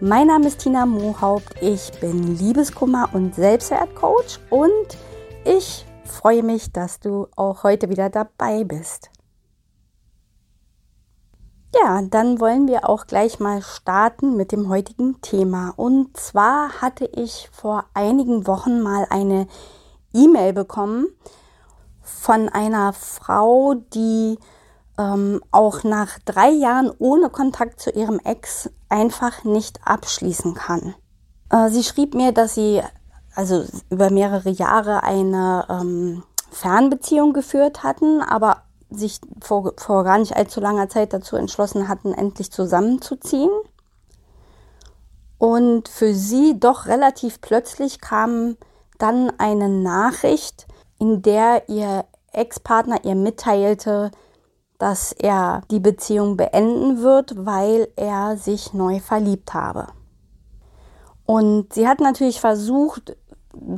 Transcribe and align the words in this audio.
Mein 0.00 0.26
Name 0.26 0.48
ist 0.48 0.58
Tina 0.58 0.84
Mohaupt, 0.84 1.54
ich 1.62 1.90
bin 2.00 2.36
Liebeskummer 2.36 3.08
und 3.14 3.34
Selbstwertcoach 3.34 4.38
und 4.50 4.98
ich 5.46 5.86
freue 6.04 6.42
mich, 6.42 6.70
dass 6.70 7.00
du 7.00 7.28
auch 7.34 7.62
heute 7.62 7.88
wieder 7.88 8.10
dabei 8.10 8.64
bist. 8.64 9.08
Ja, 11.74 12.02
dann 12.02 12.40
wollen 12.40 12.68
wir 12.68 12.86
auch 12.86 13.06
gleich 13.06 13.40
mal 13.40 13.62
starten 13.62 14.36
mit 14.36 14.52
dem 14.52 14.68
heutigen 14.68 15.22
Thema. 15.22 15.72
Und 15.76 16.14
zwar 16.14 16.82
hatte 16.82 17.06
ich 17.06 17.48
vor 17.50 17.86
einigen 17.94 18.46
Wochen 18.46 18.82
mal 18.82 19.06
eine 19.08 19.46
E-Mail 20.12 20.52
bekommen 20.52 21.06
von 22.02 22.50
einer 22.50 22.92
Frau, 22.92 23.72
die 23.94 24.38
ähm, 24.98 25.40
auch 25.50 25.84
nach 25.84 26.18
drei 26.24 26.50
Jahren 26.50 26.90
ohne 26.98 27.30
Kontakt 27.30 27.80
zu 27.80 27.90
ihrem 27.90 28.18
Ex 28.20 28.70
einfach 28.88 29.44
nicht 29.44 29.80
abschließen 29.84 30.54
kann. 30.54 30.94
Äh, 31.50 31.70
sie 31.70 31.84
schrieb 31.84 32.14
mir, 32.14 32.32
dass 32.32 32.54
sie 32.54 32.82
also 33.34 33.64
über 33.90 34.10
mehrere 34.10 34.50
Jahre 34.50 35.02
eine 35.02 35.66
ähm, 35.68 36.22
Fernbeziehung 36.50 37.32
geführt 37.32 37.82
hatten, 37.82 38.22
aber 38.22 38.62
sich 38.88 39.20
vor, 39.40 39.74
vor 39.76 40.04
gar 40.04 40.18
nicht 40.18 40.36
allzu 40.36 40.60
langer 40.60 40.88
Zeit 40.88 41.12
dazu 41.12 41.36
entschlossen 41.36 41.88
hatten, 41.88 42.14
endlich 42.14 42.50
zusammenzuziehen. 42.50 43.50
Und 45.38 45.88
für 45.88 46.14
sie 46.14 46.58
doch 46.58 46.86
relativ 46.86 47.40
plötzlich 47.42 48.00
kam 48.00 48.56
dann 48.98 49.30
eine 49.38 49.68
Nachricht, 49.68 50.66
in 50.98 51.20
der 51.20 51.68
ihr 51.68 52.06
Ex-Partner 52.32 53.04
ihr 53.04 53.14
mitteilte, 53.14 54.10
dass 54.78 55.12
er 55.12 55.62
die 55.70 55.80
Beziehung 55.80 56.36
beenden 56.36 57.02
wird, 57.02 57.34
weil 57.36 57.88
er 57.96 58.36
sich 58.36 58.72
neu 58.72 59.00
verliebt 59.00 59.54
habe. 59.54 59.86
Und 61.24 61.72
sie 61.72 61.88
hat 61.88 62.00
natürlich 62.00 62.40
versucht, 62.40 63.16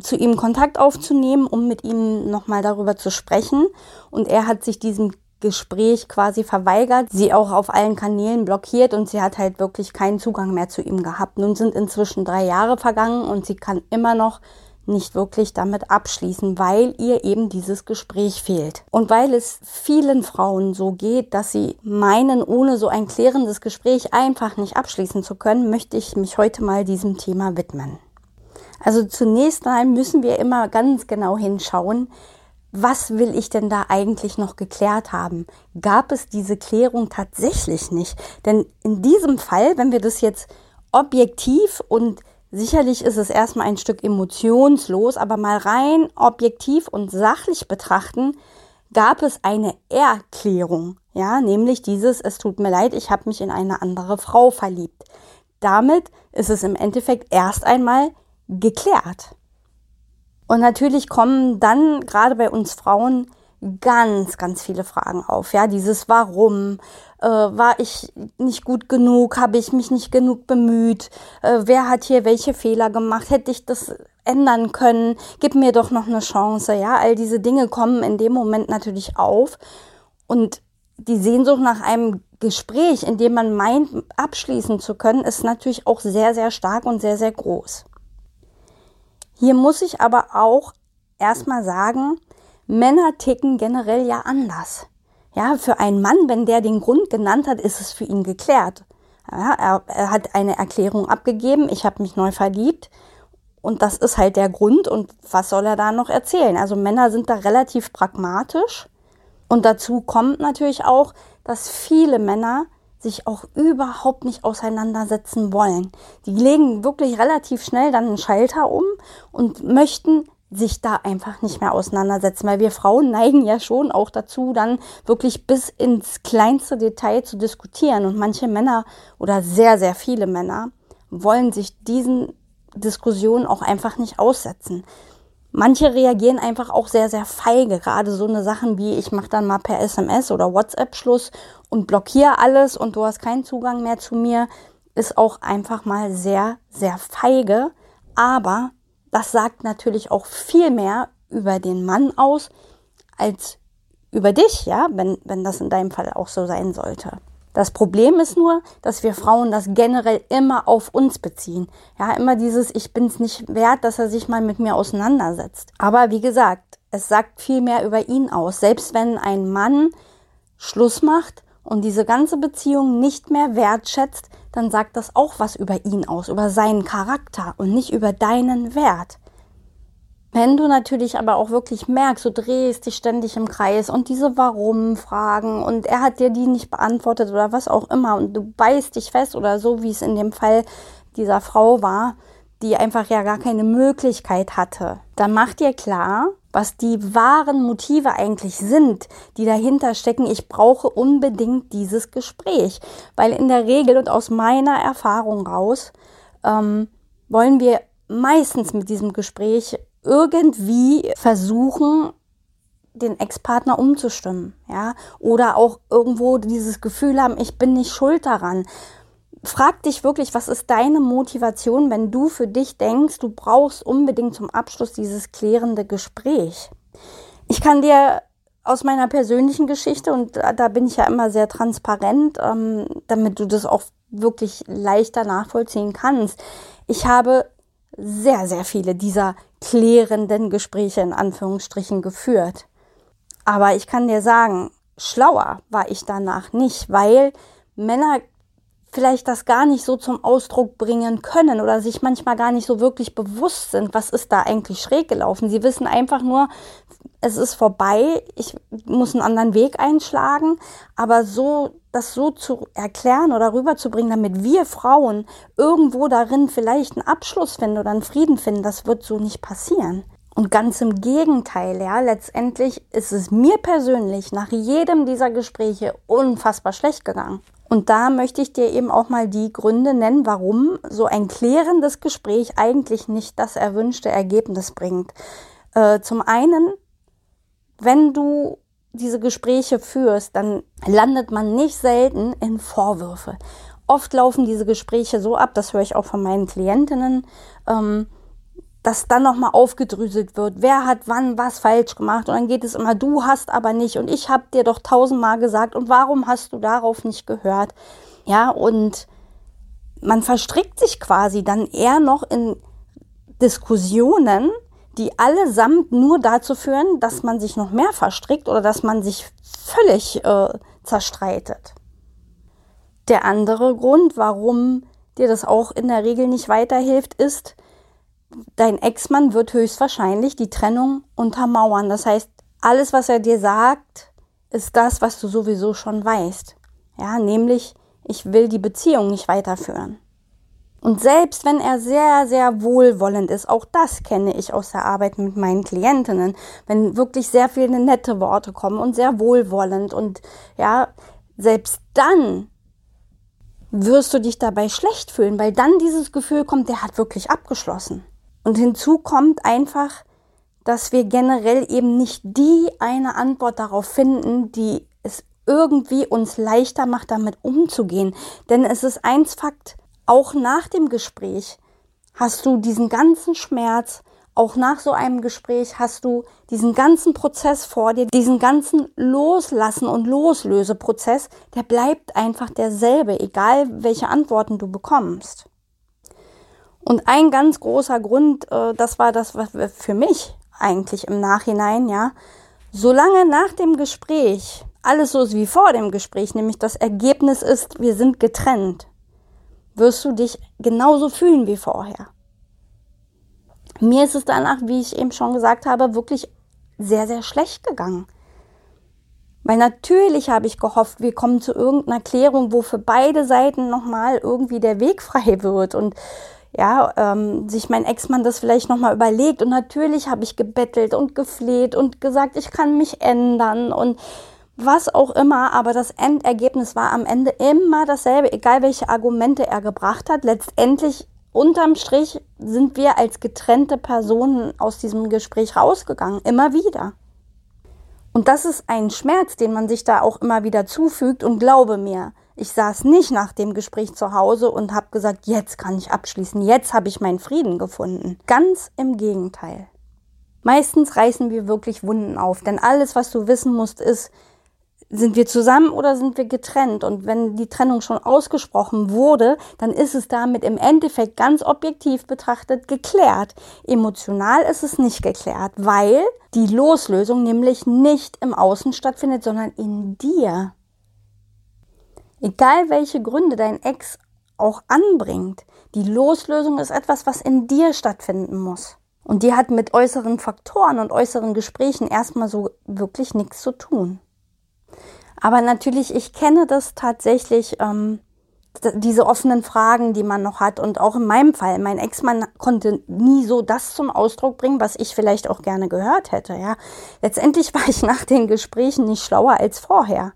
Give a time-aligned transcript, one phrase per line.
[0.00, 3.66] zu ihm Kontakt aufzunehmen, um mit ihm nochmal darüber zu sprechen.
[4.10, 9.08] Und er hat sich diesem Gespräch quasi verweigert, sie auch auf allen Kanälen blockiert und
[9.08, 11.38] sie hat halt wirklich keinen Zugang mehr zu ihm gehabt.
[11.38, 14.40] Nun sind inzwischen drei Jahre vergangen und sie kann immer noch
[14.88, 18.84] nicht wirklich damit abschließen, weil ihr eben dieses Gespräch fehlt.
[18.90, 24.12] Und weil es vielen Frauen so geht, dass sie meinen, ohne so ein klärendes Gespräch
[24.12, 27.98] einfach nicht abschließen zu können, möchte ich mich heute mal diesem Thema widmen.
[28.82, 32.08] Also zunächst mal müssen wir immer ganz genau hinschauen,
[32.70, 35.46] was will ich denn da eigentlich noch geklärt haben?
[35.80, 38.16] Gab es diese Klärung tatsächlich nicht?
[38.44, 40.48] Denn in diesem Fall, wenn wir das jetzt
[40.92, 47.68] objektiv und Sicherlich ist es erstmal ein Stück emotionslos, aber mal rein objektiv und sachlich
[47.68, 48.36] betrachten,
[48.92, 53.50] gab es eine Erklärung, ja, nämlich dieses, es tut mir leid, ich habe mich in
[53.50, 55.04] eine andere Frau verliebt.
[55.60, 58.10] Damit ist es im Endeffekt erst einmal
[58.48, 59.34] geklärt.
[60.46, 63.30] Und natürlich kommen dann gerade bei uns Frauen
[63.80, 65.52] ganz, ganz viele Fragen auf.
[65.52, 66.78] Ja, dieses Warum,
[67.20, 71.10] äh, war ich nicht gut genug, habe ich mich nicht genug bemüht,
[71.42, 73.92] äh, wer hat hier welche Fehler gemacht, hätte ich das
[74.24, 76.74] ändern können, gib mir doch noch eine Chance.
[76.74, 79.58] Ja, all diese Dinge kommen in dem Moment natürlich auf
[80.26, 80.62] und
[80.96, 86.00] die Sehnsucht nach einem Gespräch, in dem man meint, abschließen zu können, ist natürlich auch
[86.00, 87.84] sehr, sehr stark und sehr, sehr groß.
[89.34, 90.72] Hier muss ich aber auch
[91.18, 92.18] erstmal sagen,
[92.70, 94.86] Männer ticken generell ja anders.
[95.34, 98.84] Ja, für einen Mann, wenn der den Grund genannt hat, ist es für ihn geklärt.
[99.32, 102.90] Ja, er, er hat eine Erklärung abgegeben, ich habe mich neu verliebt
[103.62, 106.58] und das ist halt der Grund und was soll er da noch erzählen?
[106.58, 108.86] Also Männer sind da relativ pragmatisch
[109.48, 111.14] und dazu kommt natürlich auch,
[111.44, 112.66] dass viele Männer
[112.98, 115.90] sich auch überhaupt nicht auseinandersetzen wollen.
[116.26, 118.84] Die legen wirklich relativ schnell dann einen Schalter um
[119.32, 124.10] und möchten sich da einfach nicht mehr auseinandersetzen, weil wir Frauen neigen ja schon auch
[124.10, 128.06] dazu, dann wirklich bis ins kleinste Detail zu diskutieren.
[128.06, 128.84] Und manche Männer
[129.18, 130.70] oder sehr, sehr viele Männer
[131.10, 132.32] wollen sich diesen
[132.74, 134.84] Diskussionen auch einfach nicht aussetzen.
[135.50, 137.78] Manche reagieren einfach auch sehr, sehr feige.
[137.78, 141.30] Gerade so eine Sachen wie ich mache dann mal per SMS oder WhatsApp Schluss
[141.70, 144.48] und blockiere alles und du hast keinen Zugang mehr zu mir,
[144.94, 147.70] ist auch einfach mal sehr, sehr feige.
[148.14, 148.70] Aber
[149.10, 152.50] das sagt natürlich auch viel mehr über den Mann aus
[153.16, 153.58] als
[154.10, 157.18] über dich, ja, wenn, wenn das in deinem Fall auch so sein sollte.
[157.52, 161.68] Das Problem ist nur, dass wir Frauen das generell immer auf uns beziehen.
[161.98, 165.72] Ja, immer dieses, ich bin es nicht wert, dass er sich mal mit mir auseinandersetzt.
[165.78, 168.60] Aber wie gesagt, es sagt viel mehr über ihn aus.
[168.60, 169.90] Selbst wenn ein Mann
[170.56, 175.84] Schluss macht und diese ganze Beziehung nicht mehr wertschätzt, dann sagt das auch was über
[175.84, 179.18] ihn aus, über seinen Charakter und nicht über deinen Wert.
[180.32, 184.36] Wenn du natürlich aber auch wirklich merkst, du drehst dich ständig im Kreis und diese
[184.36, 188.94] Warum-Fragen und er hat dir die nicht beantwortet oder was auch immer und du beißt
[188.94, 190.64] dich fest oder so, wie es in dem Fall
[191.16, 192.16] dieser Frau war,
[192.62, 196.28] die einfach ja gar keine Möglichkeit hatte, dann mach dir klar,
[196.58, 199.06] was die wahren Motive eigentlich sind,
[199.36, 200.26] die dahinter stecken.
[200.26, 202.80] Ich brauche unbedingt dieses Gespräch,
[203.14, 205.92] weil in der Regel und aus meiner Erfahrung raus
[206.42, 206.88] ähm,
[207.28, 212.12] wollen wir meistens mit diesem Gespräch irgendwie versuchen,
[212.92, 218.66] den Ex-Partner umzustimmen, ja, oder auch irgendwo dieses Gefühl haben, ich bin nicht schuld daran.
[219.44, 224.34] Frag dich wirklich, was ist deine Motivation, wenn du für dich denkst, du brauchst unbedingt
[224.34, 226.70] zum Abschluss dieses klärende Gespräch.
[227.48, 228.22] Ich kann dir
[228.64, 233.46] aus meiner persönlichen Geschichte, und da bin ich ja immer sehr transparent, ähm, damit du
[233.46, 236.42] das auch wirklich leichter nachvollziehen kannst.
[236.86, 237.50] Ich habe
[237.96, 242.66] sehr, sehr viele dieser klärenden Gespräche in Anführungsstrichen geführt.
[243.44, 247.32] Aber ich kann dir sagen, schlauer war ich danach nicht, weil
[247.76, 248.20] Männer
[248.92, 252.80] vielleicht das gar nicht so zum Ausdruck bringen können oder sich manchmal gar nicht so
[252.80, 255.50] wirklich bewusst sind, was ist da eigentlich schräg gelaufen.
[255.50, 256.48] Sie wissen einfach nur,
[257.20, 260.58] es ist vorbei, ich muss einen anderen Weg einschlagen,
[260.96, 265.26] aber so das so zu erklären oder rüberzubringen, damit wir Frauen
[265.56, 270.04] irgendwo darin vielleicht einen Abschluss finden oder einen Frieden finden, das wird so nicht passieren.
[270.34, 276.72] Und ganz im Gegenteil, ja, letztendlich ist es mir persönlich nach jedem dieser Gespräche unfassbar
[276.72, 277.40] schlecht gegangen.
[277.68, 282.00] Und da möchte ich dir eben auch mal die Gründe nennen, warum so ein klärendes
[282.00, 285.12] Gespräch eigentlich nicht das erwünschte Ergebnis bringt.
[285.74, 286.72] Äh, zum einen,
[287.78, 288.58] wenn du
[288.92, 293.36] diese Gespräche führst, dann landet man nicht selten in Vorwürfe.
[293.86, 297.26] Oft laufen diese Gespräche so ab, das höre ich auch von meinen Klientinnen,
[297.66, 298.06] ähm,
[298.88, 302.74] dass dann nochmal aufgedröselt wird, wer hat wann was falsch gemacht und dann geht es
[302.74, 306.54] immer, du hast aber nicht und ich habe dir doch tausendmal gesagt und warum hast
[306.54, 307.74] du darauf nicht gehört?
[308.24, 309.06] Ja, und
[310.00, 312.56] man verstrickt sich quasi dann eher noch in
[313.42, 314.50] Diskussionen,
[314.96, 319.26] die allesamt nur dazu führen, dass man sich noch mehr verstrickt oder dass man sich
[319.42, 320.48] völlig äh,
[320.82, 321.74] zerstreitet.
[323.08, 324.84] Der andere Grund, warum
[325.18, 327.54] dir das auch in der Regel nicht weiterhilft, ist,
[328.56, 331.88] dein Ex-Mann wird höchstwahrscheinlich die Trennung untermauern.
[331.88, 332.28] Das heißt,
[332.60, 334.12] alles, was er dir sagt,
[334.50, 336.56] ist das, was du sowieso schon weißt.
[336.98, 339.98] Ja, nämlich, ich will die Beziehung nicht weiterführen.
[340.80, 345.18] Und selbst wenn er sehr, sehr wohlwollend ist, auch das kenne ich aus der Arbeit
[345.18, 346.36] mit meinen Klientinnen,
[346.66, 350.22] wenn wirklich sehr viele nette Worte kommen und sehr wohlwollend und
[350.56, 350.88] ja,
[351.36, 352.48] selbst dann
[353.70, 358.04] wirst du dich dabei schlecht fühlen, weil dann dieses Gefühl kommt, der hat wirklich abgeschlossen.
[358.48, 359.90] Und hinzu kommt einfach,
[360.64, 366.86] dass wir generell eben nicht die eine Antwort darauf finden, die es irgendwie uns leichter
[366.86, 368.14] macht, damit umzugehen.
[368.48, 371.58] Denn es ist eins Fakt, auch nach dem Gespräch
[372.14, 374.02] hast du diesen ganzen Schmerz,
[374.34, 379.88] auch nach so einem Gespräch hast du diesen ganzen Prozess vor dir, diesen ganzen Loslassen
[379.88, 385.50] und Loslöseprozess, der bleibt einfach derselbe, egal welche Antworten du bekommst.
[386.88, 391.86] Und ein ganz großer Grund, äh, das war das, was für mich eigentlich im Nachhinein,
[391.90, 392.12] ja,
[392.72, 397.78] solange nach dem Gespräch alles so ist wie vor dem Gespräch, nämlich das Ergebnis ist,
[397.78, 398.86] wir sind getrennt,
[399.74, 402.08] wirst du dich genauso fühlen wie vorher.
[403.80, 406.32] Mir ist es danach, wie ich eben schon gesagt habe, wirklich
[406.78, 408.06] sehr, sehr schlecht gegangen.
[409.44, 414.16] Weil natürlich habe ich gehofft, wir kommen zu irgendeiner Klärung, wo für beide Seiten nochmal
[414.16, 415.94] irgendwie der Weg frei wird und
[416.58, 419.42] ja, ähm, sich mein Ex-Mann das vielleicht nochmal überlegt.
[419.42, 423.98] Und natürlich habe ich gebettelt und gefleht und gesagt, ich kann mich ändern und
[424.56, 429.60] was auch immer, aber das Endergebnis war am Ende immer dasselbe, egal welche Argumente er
[429.60, 430.24] gebracht hat.
[430.24, 436.94] Letztendlich unterm Strich sind wir als getrennte Personen aus diesem Gespräch rausgegangen, immer wieder.
[438.12, 441.78] Und das ist ein Schmerz, den man sich da auch immer wieder zufügt und glaube
[441.78, 445.90] mir, ich saß nicht nach dem Gespräch zu Hause und habe gesagt, jetzt kann ich
[445.90, 448.18] abschließen, jetzt habe ich meinen Frieden gefunden.
[448.26, 449.66] Ganz im Gegenteil.
[450.42, 454.10] Meistens reißen wir wirklich Wunden auf, denn alles, was du wissen musst, ist,
[454.90, 456.84] sind wir zusammen oder sind wir getrennt?
[456.84, 462.06] Und wenn die Trennung schon ausgesprochen wurde, dann ist es damit im Endeffekt ganz objektiv
[462.06, 463.34] betrachtet geklärt.
[463.64, 466.00] Emotional ist es nicht geklärt, weil
[466.34, 470.52] die Loslösung nämlich nicht im Außen stattfindet, sondern in dir.
[472.20, 473.98] Egal welche Gründe dein Ex
[474.36, 475.44] auch anbringt,
[475.74, 478.76] die Loslösung ist etwas, was in dir stattfinden muss.
[479.04, 484.00] Und die hat mit äußeren Faktoren und äußeren Gesprächen erstmal so wirklich nichts zu tun.
[485.20, 488.00] Aber natürlich, ich kenne das tatsächlich, ähm,
[488.74, 490.60] diese offenen Fragen, die man noch hat.
[490.60, 494.76] Und auch in meinem Fall, mein Ex-Mann konnte nie so das zum Ausdruck bringen, was
[494.76, 496.34] ich vielleicht auch gerne gehört hätte.
[496.34, 496.56] Ja,
[497.02, 500.12] letztendlich war ich nach den Gesprächen nicht schlauer als vorher.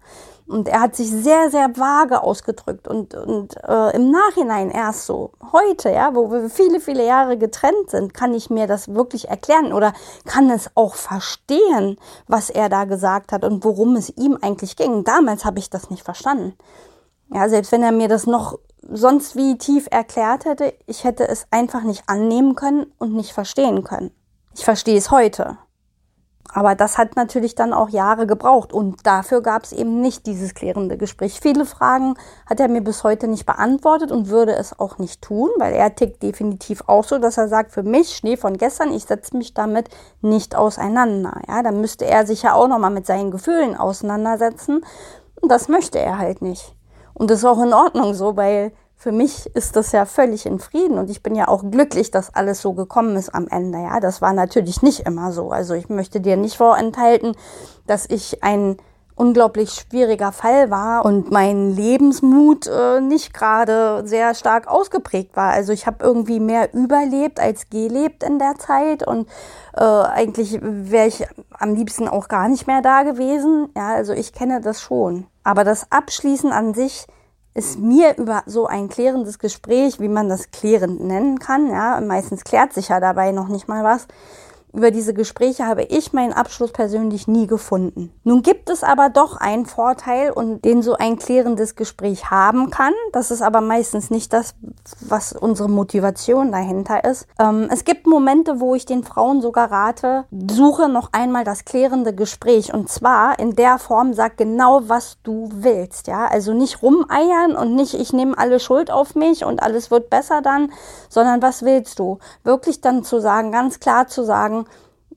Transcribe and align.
Und 0.52 0.68
er 0.68 0.82
hat 0.82 0.94
sich 0.94 1.10
sehr, 1.10 1.50
sehr 1.50 1.74
vage 1.78 2.22
ausgedrückt 2.22 2.86
und, 2.86 3.14
und 3.14 3.56
äh, 3.66 3.96
im 3.96 4.10
Nachhinein 4.10 4.70
erst 4.70 5.06
so, 5.06 5.32
heute, 5.50 5.90
ja, 5.90 6.14
wo 6.14 6.30
wir 6.30 6.50
viele, 6.50 6.78
viele 6.78 7.06
Jahre 7.06 7.38
getrennt 7.38 7.88
sind, 7.88 8.12
kann 8.12 8.34
ich 8.34 8.50
mir 8.50 8.66
das 8.66 8.92
wirklich 8.92 9.28
erklären 9.28 9.72
oder 9.72 9.94
kann 10.26 10.50
es 10.50 10.70
auch 10.74 10.94
verstehen, 10.94 11.96
was 12.28 12.50
er 12.50 12.68
da 12.68 12.84
gesagt 12.84 13.32
hat 13.32 13.44
und 13.44 13.64
worum 13.64 13.96
es 13.96 14.10
ihm 14.10 14.38
eigentlich 14.42 14.76
ging. 14.76 15.04
Damals 15.04 15.46
habe 15.46 15.58
ich 15.58 15.70
das 15.70 15.88
nicht 15.88 16.02
verstanden. 16.02 16.52
Ja, 17.32 17.48
selbst 17.48 17.72
wenn 17.72 17.82
er 17.82 17.92
mir 17.92 18.08
das 18.08 18.26
noch 18.26 18.58
sonst 18.82 19.36
wie 19.36 19.56
tief 19.56 19.88
erklärt 19.90 20.44
hätte, 20.44 20.74
ich 20.86 21.04
hätte 21.04 21.26
es 21.26 21.46
einfach 21.50 21.82
nicht 21.82 22.02
annehmen 22.08 22.56
können 22.56 22.92
und 22.98 23.14
nicht 23.14 23.32
verstehen 23.32 23.84
können. 23.84 24.10
Ich 24.54 24.66
verstehe 24.66 24.98
es 24.98 25.10
heute. 25.10 25.56
Aber 26.54 26.74
das 26.74 26.98
hat 26.98 27.16
natürlich 27.16 27.54
dann 27.54 27.72
auch 27.72 27.88
Jahre 27.88 28.26
gebraucht 28.26 28.72
und 28.72 29.06
dafür 29.06 29.40
gab 29.40 29.64
es 29.64 29.72
eben 29.72 30.00
nicht 30.00 30.26
dieses 30.26 30.54
klärende 30.54 30.98
Gespräch. 30.98 31.40
Viele 31.40 31.64
Fragen 31.64 32.14
hat 32.46 32.60
er 32.60 32.68
mir 32.68 32.82
bis 32.82 33.04
heute 33.04 33.26
nicht 33.26 33.46
beantwortet 33.46 34.10
und 34.10 34.28
würde 34.28 34.54
es 34.54 34.78
auch 34.78 34.98
nicht 34.98 35.22
tun, 35.22 35.48
weil 35.56 35.72
er 35.72 35.94
tickt 35.94 36.22
definitiv 36.22 36.82
auch 36.88 37.04
so, 37.04 37.18
dass 37.18 37.38
er 37.38 37.48
sagt, 37.48 37.72
für 37.72 37.82
mich 37.82 38.16
Schnee 38.16 38.36
von 38.36 38.58
gestern, 38.58 38.92
ich 38.92 39.04
setze 39.04 39.36
mich 39.36 39.54
damit 39.54 39.88
nicht 40.20 40.54
auseinander. 40.54 41.40
Ja, 41.48 41.62
dann 41.62 41.80
müsste 41.80 42.04
er 42.04 42.26
sich 42.26 42.42
ja 42.42 42.52
auch 42.54 42.68
nochmal 42.68 42.90
mit 42.90 43.06
seinen 43.06 43.30
Gefühlen 43.30 43.74
auseinandersetzen 43.76 44.84
und 45.40 45.50
das 45.50 45.68
möchte 45.68 45.98
er 46.00 46.18
halt 46.18 46.42
nicht. 46.42 46.74
Und 47.14 47.30
das 47.30 47.38
ist 47.38 47.44
auch 47.44 47.62
in 47.62 47.72
Ordnung 47.72 48.14
so, 48.14 48.36
weil 48.36 48.72
für 49.02 49.10
mich 49.10 49.46
ist 49.56 49.74
das 49.74 49.90
ja 49.90 50.04
völlig 50.04 50.46
in 50.46 50.60
Frieden 50.60 50.96
und 50.96 51.10
ich 51.10 51.24
bin 51.24 51.34
ja 51.34 51.48
auch 51.48 51.64
glücklich, 51.68 52.12
dass 52.12 52.32
alles 52.36 52.62
so 52.62 52.72
gekommen 52.72 53.16
ist 53.16 53.34
am 53.34 53.48
Ende. 53.48 53.78
Ja, 53.78 53.98
das 53.98 54.22
war 54.22 54.32
natürlich 54.32 54.80
nicht 54.80 55.00
immer 55.00 55.32
so. 55.32 55.50
Also 55.50 55.74
ich 55.74 55.88
möchte 55.88 56.20
dir 56.20 56.36
nicht 56.36 56.56
vorenthalten, 56.56 57.34
dass 57.88 58.06
ich 58.08 58.44
ein 58.44 58.76
unglaublich 59.16 59.70
schwieriger 59.70 60.30
Fall 60.30 60.70
war 60.70 61.04
und 61.04 61.32
mein 61.32 61.74
Lebensmut 61.74 62.68
äh, 62.68 63.00
nicht 63.00 63.34
gerade 63.34 64.06
sehr 64.06 64.36
stark 64.36 64.68
ausgeprägt 64.68 65.34
war. 65.34 65.50
Also 65.50 65.72
ich 65.72 65.88
habe 65.88 66.04
irgendwie 66.04 66.38
mehr 66.38 66.72
überlebt 66.72 67.40
als 67.40 67.70
gelebt 67.70 68.22
in 68.22 68.38
der 68.38 68.54
Zeit 68.54 69.04
und 69.04 69.28
äh, 69.76 69.82
eigentlich 69.82 70.60
wäre 70.62 71.08
ich 71.08 71.26
am 71.58 71.74
liebsten 71.74 72.06
auch 72.06 72.28
gar 72.28 72.48
nicht 72.48 72.68
mehr 72.68 72.82
da 72.82 73.02
gewesen. 73.02 73.68
Ja, 73.76 73.94
also 73.94 74.12
ich 74.12 74.32
kenne 74.32 74.60
das 74.60 74.80
schon. 74.80 75.26
Aber 75.42 75.64
das 75.64 75.90
Abschließen 75.90 76.52
an 76.52 76.72
sich 76.72 77.08
ist 77.54 77.78
mir 77.78 78.16
über 78.16 78.42
so 78.46 78.66
ein 78.66 78.88
klärendes 78.88 79.38
Gespräch, 79.38 80.00
wie 80.00 80.08
man 80.08 80.28
das 80.28 80.50
klärend 80.50 81.00
nennen 81.00 81.38
kann, 81.38 81.68
ja, 81.68 82.00
meistens 82.00 82.44
klärt 82.44 82.72
sich 82.72 82.88
ja 82.88 83.00
dabei 83.00 83.32
noch 83.32 83.48
nicht 83.48 83.68
mal 83.68 83.84
was, 83.84 84.06
über 84.72 84.90
diese 84.90 85.12
Gespräche 85.12 85.66
habe 85.66 85.82
ich 85.82 86.12
meinen 86.12 86.32
Abschluss 86.32 86.72
persönlich 86.72 87.28
nie 87.28 87.46
gefunden. 87.46 88.10
Nun 88.24 88.42
gibt 88.42 88.70
es 88.70 88.82
aber 88.82 89.10
doch 89.10 89.36
einen 89.36 89.66
Vorteil 89.66 90.30
und 90.30 90.64
den 90.64 90.82
so 90.82 90.94
ein 90.94 91.18
klärendes 91.18 91.76
Gespräch 91.76 92.30
haben 92.30 92.70
kann. 92.70 92.94
Das 93.12 93.30
ist 93.30 93.42
aber 93.42 93.60
meistens 93.60 94.10
nicht 94.10 94.32
das, 94.32 94.54
was 95.00 95.32
unsere 95.32 95.68
Motivation 95.68 96.52
dahinter 96.52 97.04
ist. 97.04 97.26
Ähm, 97.38 97.68
es 97.70 97.84
gibt 97.84 98.06
Momente, 98.06 98.60
wo 98.60 98.74
ich 98.74 98.86
den 98.86 99.04
Frauen 99.04 99.42
sogar 99.42 99.70
rate, 99.70 100.24
suche 100.50 100.88
noch 100.88 101.10
einmal 101.12 101.44
das 101.44 101.64
klärende 101.64 102.14
Gespräch 102.14 102.72
und 102.72 102.88
zwar 102.88 103.38
in 103.38 103.54
der 103.54 103.78
Form, 103.78 104.14
sag 104.14 104.38
genau, 104.38 104.80
was 104.86 105.18
du 105.22 105.50
willst. 105.52 106.06
Ja, 106.06 106.26
also 106.26 106.54
nicht 106.54 106.82
rumeiern 106.82 107.56
und 107.56 107.74
nicht, 107.74 107.94
ich 107.94 108.12
nehme 108.12 108.38
alle 108.38 108.58
Schuld 108.58 108.90
auf 108.90 109.14
mich 109.14 109.44
und 109.44 109.62
alles 109.62 109.90
wird 109.90 110.08
besser 110.08 110.40
dann, 110.40 110.72
sondern 111.10 111.42
was 111.42 111.62
willst 111.62 111.98
du? 111.98 112.18
Wirklich 112.42 112.80
dann 112.80 113.04
zu 113.04 113.20
sagen, 113.20 113.52
ganz 113.52 113.78
klar 113.78 114.08
zu 114.08 114.24
sagen, 114.24 114.61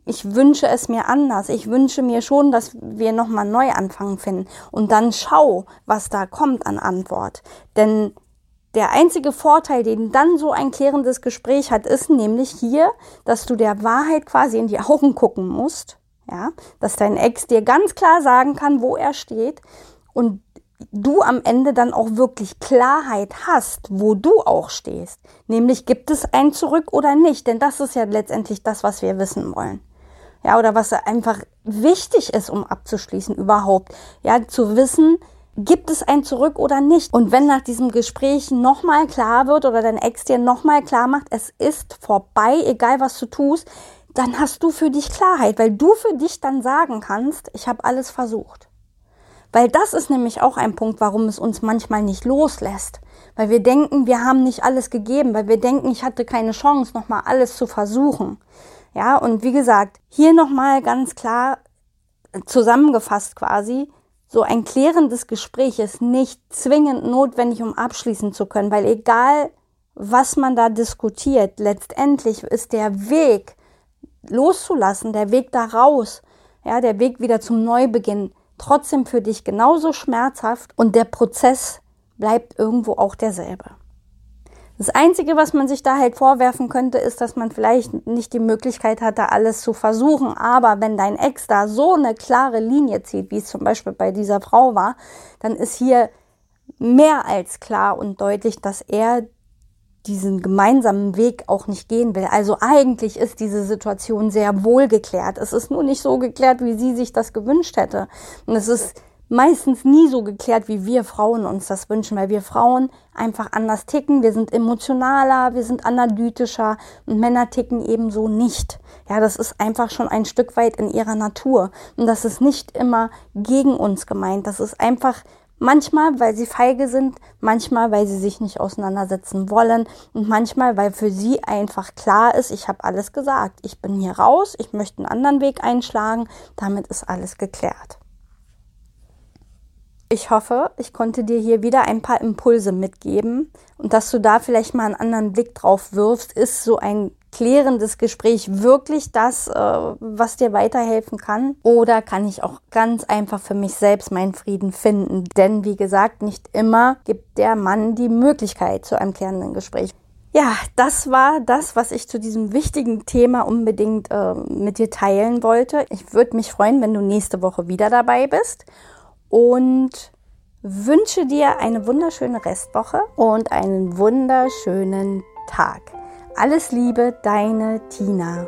ich 0.05 0.35
wünsche 0.35 0.67
es 0.67 0.87
mir 0.87 1.07
anders. 1.07 1.49
Ich 1.49 1.67
wünsche 1.67 2.03
mir 2.03 2.21
schon, 2.21 2.51
dass 2.51 2.77
wir 2.79 3.11
nochmal 3.11 3.45
neu 3.45 3.71
anfangen 3.71 4.19
finden. 4.19 4.47
Und 4.71 4.91
dann 4.91 5.11
schau, 5.11 5.65
was 5.85 6.09
da 6.09 6.27
kommt 6.27 6.67
an 6.67 6.77
Antwort. 6.77 7.41
Denn 7.75 8.13
der 8.75 8.91
einzige 8.91 9.31
Vorteil, 9.31 9.83
den 9.83 10.11
dann 10.11 10.37
so 10.37 10.51
ein 10.51 10.69
klärendes 10.69 11.21
Gespräch 11.21 11.71
hat, 11.71 11.87
ist 11.87 12.09
nämlich 12.09 12.51
hier, 12.51 12.91
dass 13.23 13.45
du 13.45 13.55
der 13.55 13.83
Wahrheit 13.83 14.25
quasi 14.25 14.59
in 14.59 14.67
die 14.67 14.79
Augen 14.87 15.15
gucken 15.15 15.47
musst. 15.47 15.97
Ja, 16.29 16.49
dass 16.79 16.95
dein 16.95 17.17
Ex 17.17 17.45
dir 17.45 17.61
ganz 17.61 17.93
klar 17.93 18.19
sagen 18.23 18.55
kann, 18.55 18.81
wo 18.81 18.95
er 18.95 19.13
steht 19.13 19.61
und 20.11 20.41
du 20.91 21.21
am 21.21 21.41
Ende 21.43 21.71
dann 21.71 21.93
auch 21.93 22.15
wirklich 22.15 22.59
Klarheit 22.59 23.45
hast, 23.45 23.89
wo 23.91 24.15
du 24.15 24.39
auch 24.39 24.71
stehst. 24.71 25.19
Nämlich 25.45 25.85
gibt 25.85 26.09
es 26.09 26.25
ein 26.33 26.51
Zurück 26.51 26.93
oder 26.93 27.13
nicht, 27.13 27.45
denn 27.45 27.59
das 27.59 27.79
ist 27.79 27.93
ja 27.93 28.05
letztendlich 28.05 28.63
das, 28.63 28.83
was 28.83 29.03
wir 29.03 29.19
wissen 29.19 29.55
wollen 29.55 29.81
ja, 30.45 30.59
oder 30.59 30.75
was 30.75 30.93
einfach 30.93 31.39
wichtig 31.63 32.33
ist, 32.33 32.51
um 32.51 32.63
abzuschließen 32.63 33.35
überhaupt, 33.35 33.93
ja, 34.21 34.47
zu 34.47 34.75
wissen, 34.75 35.17
gibt 35.57 35.89
es 35.89 36.03
ein 36.03 36.23
Zurück 36.23 36.59
oder 36.59 36.81
nicht? 36.81 37.11
Und 37.13 37.31
wenn 37.31 37.47
nach 37.47 37.61
diesem 37.61 37.89
Gespräch 37.89 38.51
nochmal 38.51 39.07
klar 39.07 39.47
wird 39.47 39.65
oder 39.65 39.81
dein 39.81 39.97
Ex 39.97 40.23
dir 40.23 40.37
nochmal 40.37 40.83
klar 40.83 41.07
macht, 41.07 41.27
es 41.31 41.51
ist 41.57 41.97
vorbei, 41.99 42.61
egal 42.63 42.99
was 42.99 43.17
du 43.19 43.25
tust, 43.25 43.67
dann 44.13 44.39
hast 44.39 44.61
du 44.61 44.69
für 44.69 44.91
dich 44.91 45.09
Klarheit, 45.09 45.57
weil 45.57 45.71
du 45.71 45.93
für 45.95 46.15
dich 46.15 46.41
dann 46.41 46.61
sagen 46.61 46.99
kannst, 46.99 47.49
ich 47.53 47.67
habe 47.67 47.83
alles 47.83 48.11
versucht. 48.11 48.67
Weil 49.51 49.69
das 49.69 49.93
ist 49.93 50.11
nämlich 50.11 50.41
auch 50.43 50.57
ein 50.57 50.75
Punkt, 50.75 51.01
warum 51.01 51.27
es 51.27 51.39
uns 51.39 51.63
manchmal 51.63 52.03
nicht 52.03 52.25
loslässt. 52.25 52.99
Weil 53.35 53.49
wir 53.49 53.63
denken, 53.63 54.05
wir 54.05 54.23
haben 54.23 54.43
nicht 54.43 54.63
alles 54.63 54.91
gegeben, 54.91 55.33
weil 55.33 55.47
wir 55.47 55.59
denken, 55.59 55.89
ich 55.89 56.03
hatte 56.03 56.23
keine 56.23 56.51
Chance, 56.51 56.91
nochmal 56.93 57.23
alles 57.25 57.57
zu 57.57 57.65
versuchen. 57.65 58.37
Ja, 58.95 59.17
und 59.17 59.43
wie 59.43 59.51
gesagt, 59.51 59.99
hier 60.07 60.33
nochmal 60.33 60.81
ganz 60.81 61.15
klar 61.15 61.59
zusammengefasst 62.45 63.35
quasi, 63.35 63.91
so 64.27 64.41
ein 64.41 64.63
klärendes 64.63 65.27
Gespräch 65.27 65.79
ist 65.79 66.01
nicht 66.01 66.41
zwingend 66.49 67.05
notwendig, 67.05 67.61
um 67.61 67.73
abschließen 67.73 68.33
zu 68.33 68.45
können, 68.45 68.71
weil 68.71 68.85
egal, 68.85 69.51
was 69.95 70.37
man 70.37 70.55
da 70.55 70.69
diskutiert, 70.69 71.59
letztendlich 71.59 72.43
ist 72.43 72.71
der 72.71 73.09
Weg 73.09 73.55
loszulassen, 74.29 75.11
der 75.11 75.29
Weg 75.29 75.51
da 75.51 75.65
raus, 75.65 76.21
ja, 76.63 76.79
der 76.79 76.97
Weg 76.97 77.19
wieder 77.19 77.41
zum 77.41 77.65
Neubeginn, 77.65 78.33
trotzdem 78.57 79.05
für 79.05 79.21
dich 79.21 79.43
genauso 79.43 79.91
schmerzhaft 79.91 80.71
und 80.77 80.95
der 80.95 81.05
Prozess 81.05 81.81
bleibt 82.17 82.57
irgendwo 82.57 82.93
auch 82.93 83.15
derselbe. 83.15 83.71
Das 84.77 84.89
Einzige, 84.89 85.37
was 85.37 85.53
man 85.53 85.69
sich 85.69 85.83
da 85.83 85.97
halt 85.97 86.17
vorwerfen 86.17 86.67
könnte, 86.67 86.97
ist, 86.97 87.21
dass 87.21 87.37
man 87.37 87.49
vielleicht 87.49 88.05
nicht 88.05 88.33
die 88.33 88.39
Möglichkeit 88.39 88.99
hatte, 88.99 89.31
alles 89.31 89.61
zu 89.61 89.71
versuchen. 89.71 90.35
Aber 90.35 90.81
wenn 90.81 90.97
dein 90.97 91.17
Ex 91.17 91.47
da 91.47 91.67
so 91.69 91.93
eine 91.93 92.13
klare 92.13 92.59
Linie 92.59 93.01
zieht, 93.03 93.31
wie 93.31 93.37
es 93.37 93.45
zum 93.45 93.63
Beispiel 93.63 93.93
bei 93.93 94.11
dieser 94.11 94.41
Frau 94.41 94.75
war, 94.75 94.97
dann 95.39 95.55
ist 95.55 95.75
hier 95.75 96.09
mehr 96.77 97.25
als 97.25 97.61
klar 97.61 97.97
und 97.97 98.19
deutlich, 98.19 98.59
dass 98.59 98.81
er 98.81 99.23
diesen 100.07 100.41
gemeinsamen 100.41 101.15
Weg 101.15 101.45
auch 101.47 101.67
nicht 101.67 101.87
gehen 101.87 102.13
will. 102.13 102.27
Also 102.29 102.57
eigentlich 102.59 103.17
ist 103.17 103.39
diese 103.39 103.63
Situation 103.63 104.29
sehr 104.29 104.63
wohl 104.63 104.87
geklärt. 104.87 105.37
Es 105.37 105.53
ist 105.53 105.71
nur 105.71 105.83
nicht 105.83 106.01
so 106.01 106.19
geklärt, 106.19 106.61
wie 106.61 106.73
sie 106.73 106.95
sich 106.95 107.13
das 107.13 107.33
gewünscht 107.33 107.77
hätte. 107.77 108.07
Und 108.45 108.55
es 108.55 108.67
ist 108.67 109.01
meistens 109.35 109.83
nie 109.83 110.07
so 110.07 110.23
geklärt, 110.23 110.67
wie 110.67 110.85
wir 110.85 111.03
Frauen 111.03 111.45
uns 111.45 111.67
das 111.67 111.89
wünschen, 111.89 112.17
weil 112.17 112.29
wir 112.29 112.41
Frauen 112.41 112.89
einfach 113.13 113.51
anders 113.51 113.85
ticken. 113.85 114.23
Wir 114.23 114.33
sind 114.33 114.53
emotionaler, 114.53 115.53
wir 115.53 115.63
sind 115.63 115.85
analytischer 115.85 116.77
und 117.05 117.19
Männer 117.19 117.49
ticken 117.49 117.85
ebenso 117.85 118.27
nicht. 118.27 118.79
Ja, 119.09 119.19
das 119.19 119.35
ist 119.35 119.59
einfach 119.59 119.91
schon 119.91 120.07
ein 120.07 120.25
Stück 120.25 120.55
weit 120.55 120.77
in 120.77 120.89
ihrer 120.89 121.15
Natur. 121.15 121.71
Und 121.97 122.07
das 122.07 122.25
ist 122.25 122.41
nicht 122.41 122.75
immer 122.75 123.09
gegen 123.35 123.75
uns 123.75 124.07
gemeint. 124.07 124.47
Das 124.47 124.59
ist 124.59 124.79
einfach 124.79 125.23
manchmal, 125.59 126.19
weil 126.19 126.35
sie 126.35 126.45
feige 126.45 126.87
sind, 126.87 127.17
manchmal, 127.39 127.91
weil 127.91 128.07
sie 128.07 128.17
sich 128.17 128.39
nicht 128.39 128.59
auseinandersetzen 128.59 129.49
wollen 129.49 129.85
und 130.13 130.29
manchmal, 130.29 130.77
weil 130.77 130.91
für 130.91 131.11
sie 131.11 131.43
einfach 131.43 131.93
klar 131.95 132.35
ist, 132.35 132.51
ich 132.51 132.67
habe 132.67 132.83
alles 132.83 133.11
gesagt. 133.11 133.59
Ich 133.63 133.81
bin 133.81 133.99
hier 133.99 134.13
raus, 134.13 134.55
ich 134.57 134.73
möchte 134.73 134.99
einen 134.99 135.07
anderen 135.07 135.41
Weg 135.41 135.63
einschlagen, 135.63 136.27
damit 136.55 136.87
ist 136.87 137.07
alles 137.07 137.37
geklärt. 137.37 137.99
Ich 140.07 140.29
hoffe, 140.29 140.69
ich 140.77 140.93
konnte 140.93 141.23
dir 141.23 141.39
hier 141.39 141.63
wieder 141.63 141.87
ein 141.87 142.01
paar 142.01 142.21
Impulse 142.21 142.71
mitgeben 142.71 143.51
und 143.77 143.91
dass 143.91 144.11
du 144.11 144.19
da 144.19 144.39
vielleicht 144.39 144.75
mal 144.75 144.85
einen 144.85 144.95
anderen 144.95 145.31
Blick 145.31 145.55
drauf 145.55 145.93
wirfst. 145.93 146.33
Ist 146.33 146.63
so 146.63 146.77
ein 146.77 147.09
klärendes 147.31 147.97
Gespräch 147.97 148.61
wirklich 148.61 149.11
das, 149.11 149.47
äh, 149.47 149.53
was 149.53 150.37
dir 150.37 150.53
weiterhelfen 150.53 151.17
kann? 151.17 151.55
Oder 151.63 152.03
kann 152.03 152.27
ich 152.27 152.43
auch 152.43 152.61
ganz 152.69 153.03
einfach 153.05 153.41
für 153.41 153.55
mich 153.55 153.73
selbst 153.73 154.11
meinen 154.11 154.35
Frieden 154.35 154.71
finden? 154.71 155.23
Denn 155.37 155.65
wie 155.65 155.75
gesagt, 155.75 156.21
nicht 156.21 156.49
immer 156.53 156.97
gibt 157.05 157.39
der 157.39 157.55
Mann 157.55 157.95
die 157.95 158.09
Möglichkeit 158.09 158.85
zu 158.85 159.01
einem 159.01 159.13
klärenden 159.13 159.55
Gespräch. 159.55 159.89
Ja, 160.33 160.51
das 160.75 161.09
war 161.09 161.39
das, 161.39 161.75
was 161.75 161.91
ich 161.91 162.07
zu 162.07 162.19
diesem 162.19 162.53
wichtigen 162.53 163.07
Thema 163.07 163.41
unbedingt 163.41 164.11
äh, 164.11 164.35
mit 164.35 164.77
dir 164.77 164.91
teilen 164.91 165.41
wollte. 165.41 165.85
Ich 165.89 166.13
würde 166.13 166.35
mich 166.35 166.51
freuen, 166.51 166.79
wenn 166.81 166.93
du 166.93 167.01
nächste 167.01 167.41
Woche 167.41 167.67
wieder 167.67 167.89
dabei 167.89 168.27
bist 168.27 168.65
und 169.35 170.13
wünsche 170.61 171.25
dir 171.25 171.59
eine 171.59 171.85
wunderschöne 171.87 172.45
Restwoche 172.45 173.01
und 173.17 173.51
einen 173.51 173.97
wunderschönen 173.97 175.25
Tag. 175.49 175.81
Alles 176.37 176.71
Liebe, 176.71 177.19
deine 177.21 177.81
Tina. 177.89 178.47